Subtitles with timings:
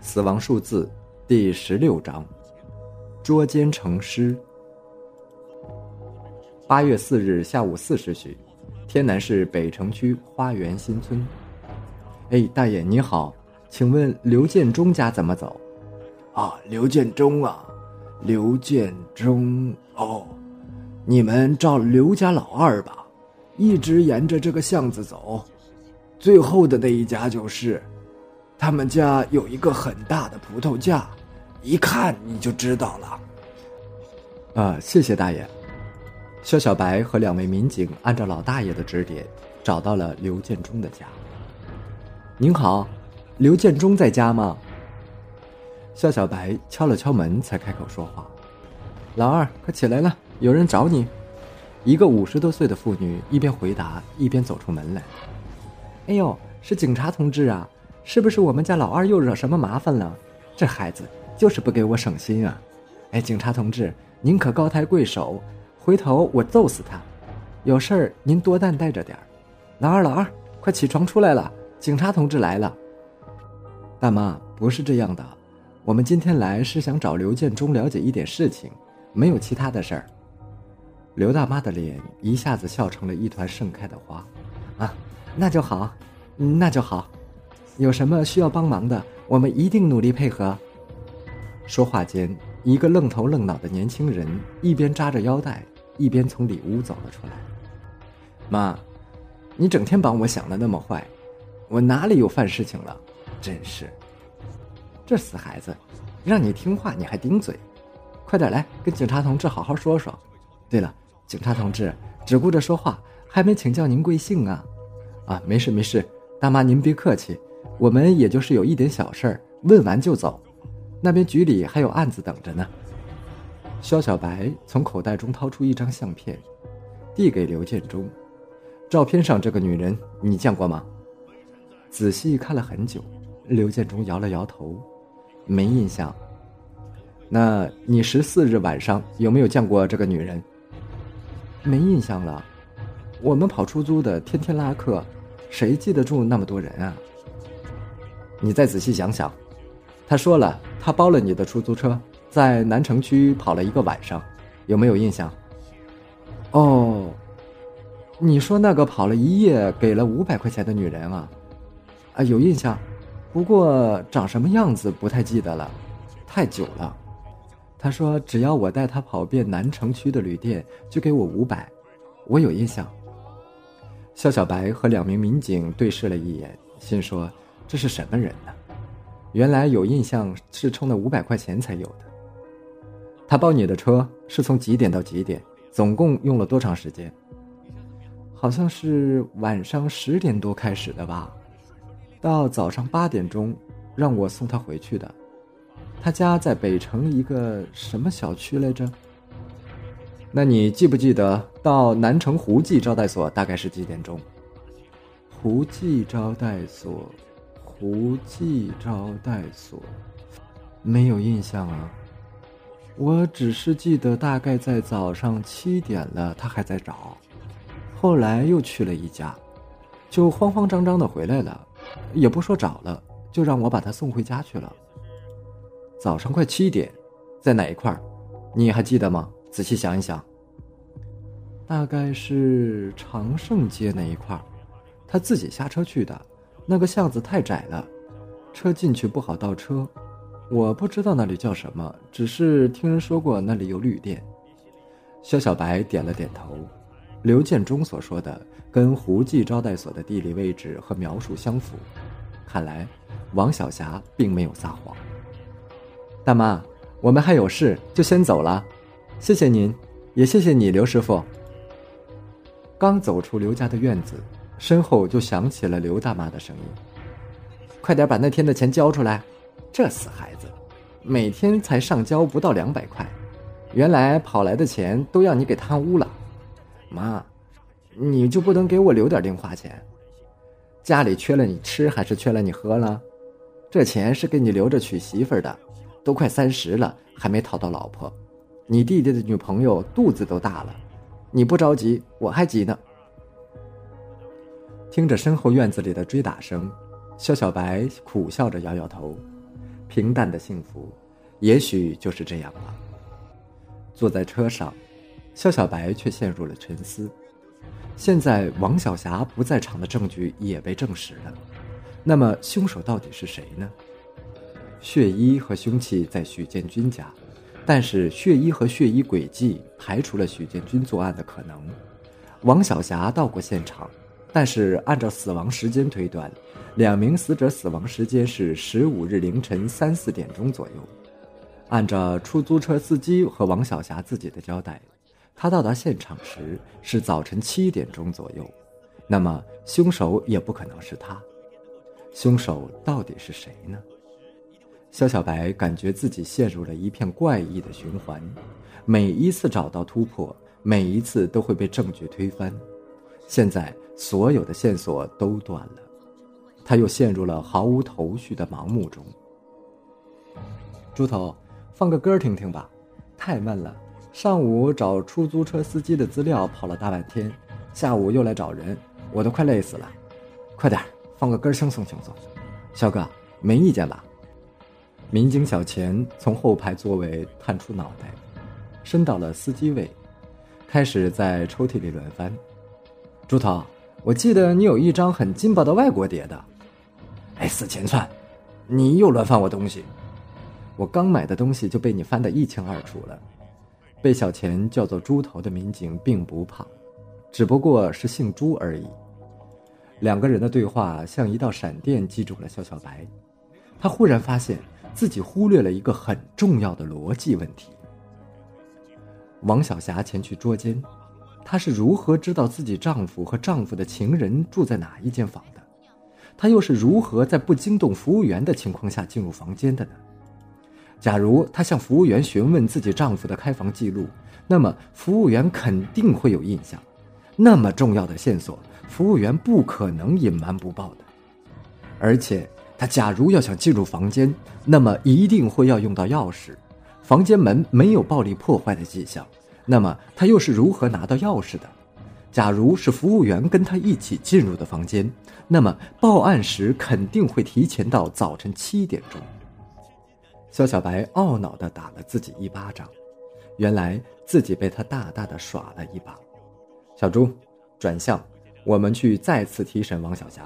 [0.00, 0.88] 死亡数字
[1.26, 2.24] 第十六章：
[3.22, 4.36] 捉奸成尸。
[6.66, 8.36] 八月四日下午四时许，
[8.86, 11.26] 天南市北城区花园新村。
[12.30, 13.34] 哎，大爷你好，
[13.68, 15.60] 请问刘建中家怎么走？
[16.32, 17.64] 啊，刘建中啊，
[18.22, 20.26] 刘建中哦，
[21.04, 23.04] 你们照刘家老二吧，
[23.56, 25.42] 一直沿着这个巷子走，
[26.18, 27.82] 最后的那一家就是。
[28.58, 31.06] 他们家有一个很大的葡萄架，
[31.62, 33.20] 一看你就知道了。
[34.62, 35.46] 啊，谢谢大爷。
[36.42, 39.26] 肖小白和两位民警按照老大爷的指点，
[39.62, 41.06] 找到了刘建中的家。
[42.38, 42.88] 您好，
[43.38, 44.56] 刘建中在家吗？
[45.94, 48.26] 肖小白敲了敲门，才开口说话
[49.16, 51.06] ：“老二，快起来了，有人找你。”
[51.84, 55.02] 一个五十多岁的妇女一边回答，一边走出门来。
[56.08, 57.68] “哎呦，是警察同志啊！”
[58.08, 60.16] 是不是我们家老二又惹什么麻烦了？
[60.56, 61.02] 这孩子
[61.36, 62.62] 就是不给我省心啊！
[63.10, 65.42] 哎，警察同志，您可高抬贵手，
[65.76, 67.00] 回头我揍死他！
[67.64, 69.22] 有事儿您多担待着点儿。
[69.80, 70.24] 老二，老二，
[70.60, 72.72] 快起床出来了，警察同志来了。
[73.98, 75.26] 大妈，不是这样的，
[75.84, 78.70] 我们今天来是想找刘建中了解一点事情，
[79.12, 80.06] 没有其他的事儿。
[81.16, 84.24] 刘大妈的脸一下子笑成了一团盛开的花。
[84.78, 84.94] 啊，
[85.34, 85.92] 那就好，
[86.36, 87.08] 那就好。
[87.78, 90.56] 有什么需要帮忙的，我们一定努力配合。
[91.66, 94.26] 说话间，一个愣头愣脑的年轻人
[94.62, 95.62] 一边扎着腰带，
[95.98, 97.32] 一边从里屋走了出来。
[98.48, 98.78] 妈，
[99.56, 101.06] 你整天把我想的那么坏，
[101.68, 102.96] 我哪里有犯事情了？
[103.42, 103.90] 真是，
[105.04, 105.76] 这死孩子，
[106.24, 107.58] 让你听话你还顶嘴，
[108.24, 110.18] 快点来跟警察同志好好说说。
[110.70, 110.94] 对了，
[111.26, 114.64] 警察同志只顾着说话，还没请教您贵姓啊？
[115.26, 116.02] 啊，没事没事，
[116.40, 117.38] 大妈您别客气。
[117.78, 120.40] 我们也就是有一点小事儿，问完就走。
[121.00, 122.66] 那边局里还有案子等着呢。
[123.82, 126.38] 肖小白从口袋中掏出一张相片，
[127.14, 128.08] 递给刘建中。
[128.88, 130.82] 照片上这个女人你见过吗？
[131.90, 133.02] 仔细看了很久，
[133.46, 134.80] 刘建中摇了摇头，
[135.44, 136.14] 没印象。
[137.28, 140.42] 那你十四日晚上有没有见过这个女人？
[141.62, 142.44] 没印象了。
[143.20, 145.04] 我们跑出租的，天天拉客，
[145.50, 146.96] 谁记得住那么多人啊？
[148.46, 149.28] 你再仔细想想，
[150.06, 151.98] 他说了，他包了你的出租车，
[152.30, 154.22] 在南城区跑了一个晚上，
[154.66, 155.28] 有没有印象？
[156.52, 157.10] 哦，
[158.20, 161.28] 你说那个跑了一夜给了五百块钱的女人啊？
[162.14, 162.78] 啊，有印象，
[163.32, 165.68] 不过长什么样子不太记得了，
[166.24, 166.96] 太久了。
[167.76, 171.68] 他说只要我带他跑遍南城区的旅店，就给我五百，
[172.28, 172.86] 我有印象。
[174.14, 177.28] 肖小白和两名民警对视了一眼，心说。
[177.68, 178.52] 这是什么人呢？
[179.32, 182.04] 原来有印象是充了五百块钱才有的。
[183.28, 185.42] 他包你的车是从几点到几点？
[185.72, 187.12] 总共用了多长时间？
[188.34, 191.30] 好像是晚上十点多开始的吧，
[192.20, 193.54] 到早上八点钟，
[193.94, 195.14] 让我送他回去的。
[196.00, 198.90] 他家在北城一个什么小区来着？
[200.30, 204.20] 那你记不记得到南城胡记招待所大概是几点钟？
[205.30, 207.10] 胡记招待所。
[207.78, 209.82] 胡记招待所，
[210.82, 211.90] 没有印象啊。
[212.96, 217.16] 我只是记得大概在早上七点了，他还在找，
[217.94, 219.36] 后来又去了一家，
[220.08, 221.66] 就慌慌张张的回来了，
[222.14, 224.72] 也不说找了，就让我把他送回家去了。
[226.00, 226.90] 早上快七点，
[227.42, 227.94] 在哪一块？
[228.54, 229.28] 你还记得吗？
[229.50, 230.24] 仔细想一想。
[231.66, 234.40] 大概是长盛街那一块，
[235.06, 236.18] 他自己下车去的。
[236.66, 237.86] 那个巷子太窄了，
[238.52, 239.88] 车进去不好倒车。
[240.50, 244.22] 我不知道那里叫什么，只是听人说过那里有旅店。
[245.22, 246.56] 肖小白点了点头。
[247.22, 248.40] 刘建中所说的
[248.70, 251.76] 跟胡记招待所的地理位置和描述相符，
[252.46, 252.86] 看来
[253.34, 254.94] 王小霞并没有撒谎。
[256.24, 256.62] 大妈，
[257.00, 258.64] 我们还有事，就先走了。
[259.18, 259.74] 谢谢您，
[260.14, 261.22] 也谢谢你，刘师傅。
[262.78, 264.14] 刚走出刘家的院子。
[264.58, 266.62] 身后就响起了刘大妈的声音
[267.80, 269.22] ：“快点把那天的钱交出来！
[269.72, 270.46] 这死孩子，
[271.02, 273.06] 每天才上交不到两百块，
[273.74, 276.08] 原来跑来的钱都让你给贪污了。
[276.88, 277.22] 妈，
[277.94, 279.80] 你就不能给我留点零花钱？
[280.82, 282.98] 家里缺了你吃还是缺了你喝了？
[283.70, 285.54] 这钱是给你留着娶媳妇的，
[286.02, 288.10] 都快三十了还没讨到老婆，
[288.66, 290.74] 你弟弟的女朋友肚子都大了，
[291.30, 292.78] 你不着急，我还急呢。”
[294.96, 296.72] 听着身后院子里的追打声，
[297.18, 299.14] 肖小白苦笑着摇摇头，
[299.88, 300.90] 平淡的幸福，
[301.40, 302.74] 也许就是这样吧。
[303.92, 304.72] 坐在车上，
[305.34, 307.10] 肖小白却陷入了沉思。
[307.94, 311.34] 现在王小霞不在场的证据也被证实了，
[312.02, 313.70] 那么凶手到底是谁呢？
[314.80, 317.12] 血衣和凶器在许建军家，
[317.66, 321.62] 但是血衣和血衣轨迹排除了许建军作案的可能。
[322.44, 323.90] 王小霞到过现场，
[324.36, 326.30] 但是按照死亡时间推断，
[326.74, 330.74] 两名死者死亡时间是十五日凌晨三四点钟左右。
[331.70, 334.78] 按照出租车司机和王小霞自己的交代。
[335.34, 338.46] 他到达现场时是早晨七点钟左右，
[339.06, 341.18] 那么凶手也不可能是他。
[342.12, 343.78] 凶手到底是谁呢？
[344.90, 348.22] 肖小白感觉自己陷入了一片怪异的循环，
[348.84, 352.52] 每一次找到突破，每一次都会被证据推翻。
[353.26, 355.82] 现在所有的线索都断了，
[356.64, 359.04] 他又陷入了毫无头绪的盲目中。
[360.94, 361.34] 猪头，
[361.74, 362.68] 放个歌听听吧，
[363.16, 363.76] 太闷了。
[364.12, 367.30] 上午找出租车司机的资料跑了大半天，
[367.74, 368.74] 下午又来找人，
[369.12, 369.90] 我都快累死了。
[370.56, 370.80] 快点
[371.18, 372.14] 放个歌轻松轻松。
[372.72, 373.06] 肖哥，
[373.42, 374.02] 没意见吧？
[375.10, 378.10] 民警小钱从后排座位探出脑袋，
[378.84, 379.90] 伸到了司机位，
[380.66, 382.32] 开始在抽屉里乱翻。
[383.28, 383.60] 猪头，
[384.04, 386.44] 我记得你有一张很劲爆的外国碟的。
[387.38, 388.08] 哎，死钱串，
[388.68, 389.84] 你又乱翻我东西。
[390.76, 393.18] 我刚买的东西就被你翻得一清二楚了。
[394.00, 396.64] 被小钱叫做“猪头”的民警并不胖，
[397.32, 398.86] 只不过是姓朱而已。
[399.98, 403.04] 两个人的对话像一道闪电击中了肖小白，
[403.80, 404.56] 他忽然发现
[404.94, 407.70] 自己忽略了一个很重要的逻辑问题：
[409.42, 410.80] 王小霞前去捉奸，
[411.48, 415.60] 她是如何知道自己丈夫和丈夫的情人住在哪一间房的？
[416.36, 419.92] 她又是如何在不惊动服务员的情况下进入房间的呢？
[420.98, 424.08] 假如她向服务员询问自己丈夫的开房记录，
[424.48, 426.80] 那么服务员肯定会有印象。
[427.36, 428.58] 那么重要的线索，
[428.88, 431.04] 服务员不可能隐瞒不报的。
[432.00, 434.34] 而且，她假如要想进入房间，
[434.64, 436.56] 那么一定会要用到钥匙。
[437.04, 439.24] 房间门没有暴力破坏的迹象，
[439.66, 441.68] 那么他又是如何拿到钥匙的？
[442.32, 445.10] 假如是服务员跟他一起进入的房间，
[445.48, 449.20] 那么报案时肯定会提前到早晨七点钟。
[450.50, 452.86] 肖小白懊恼地打了自己一巴掌，
[453.56, 456.14] 原来自己被他大大的耍了一把。
[456.94, 457.30] 小朱，
[457.78, 458.22] 转向，
[458.64, 460.42] 我们去再次提审王小霞。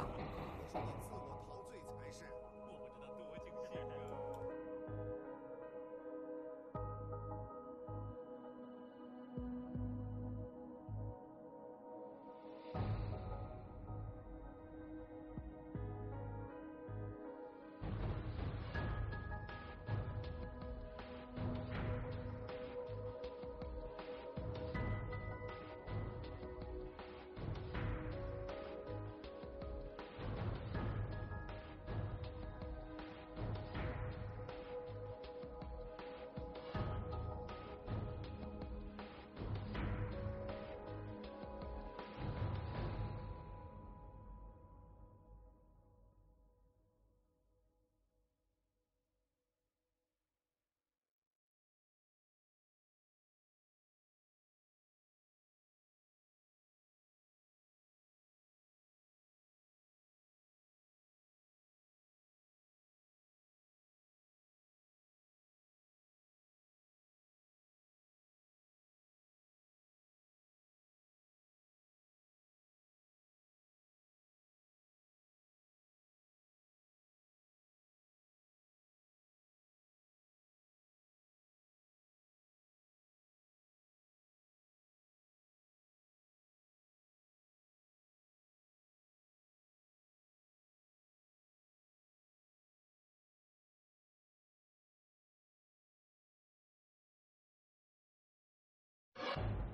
[99.37, 99.69] you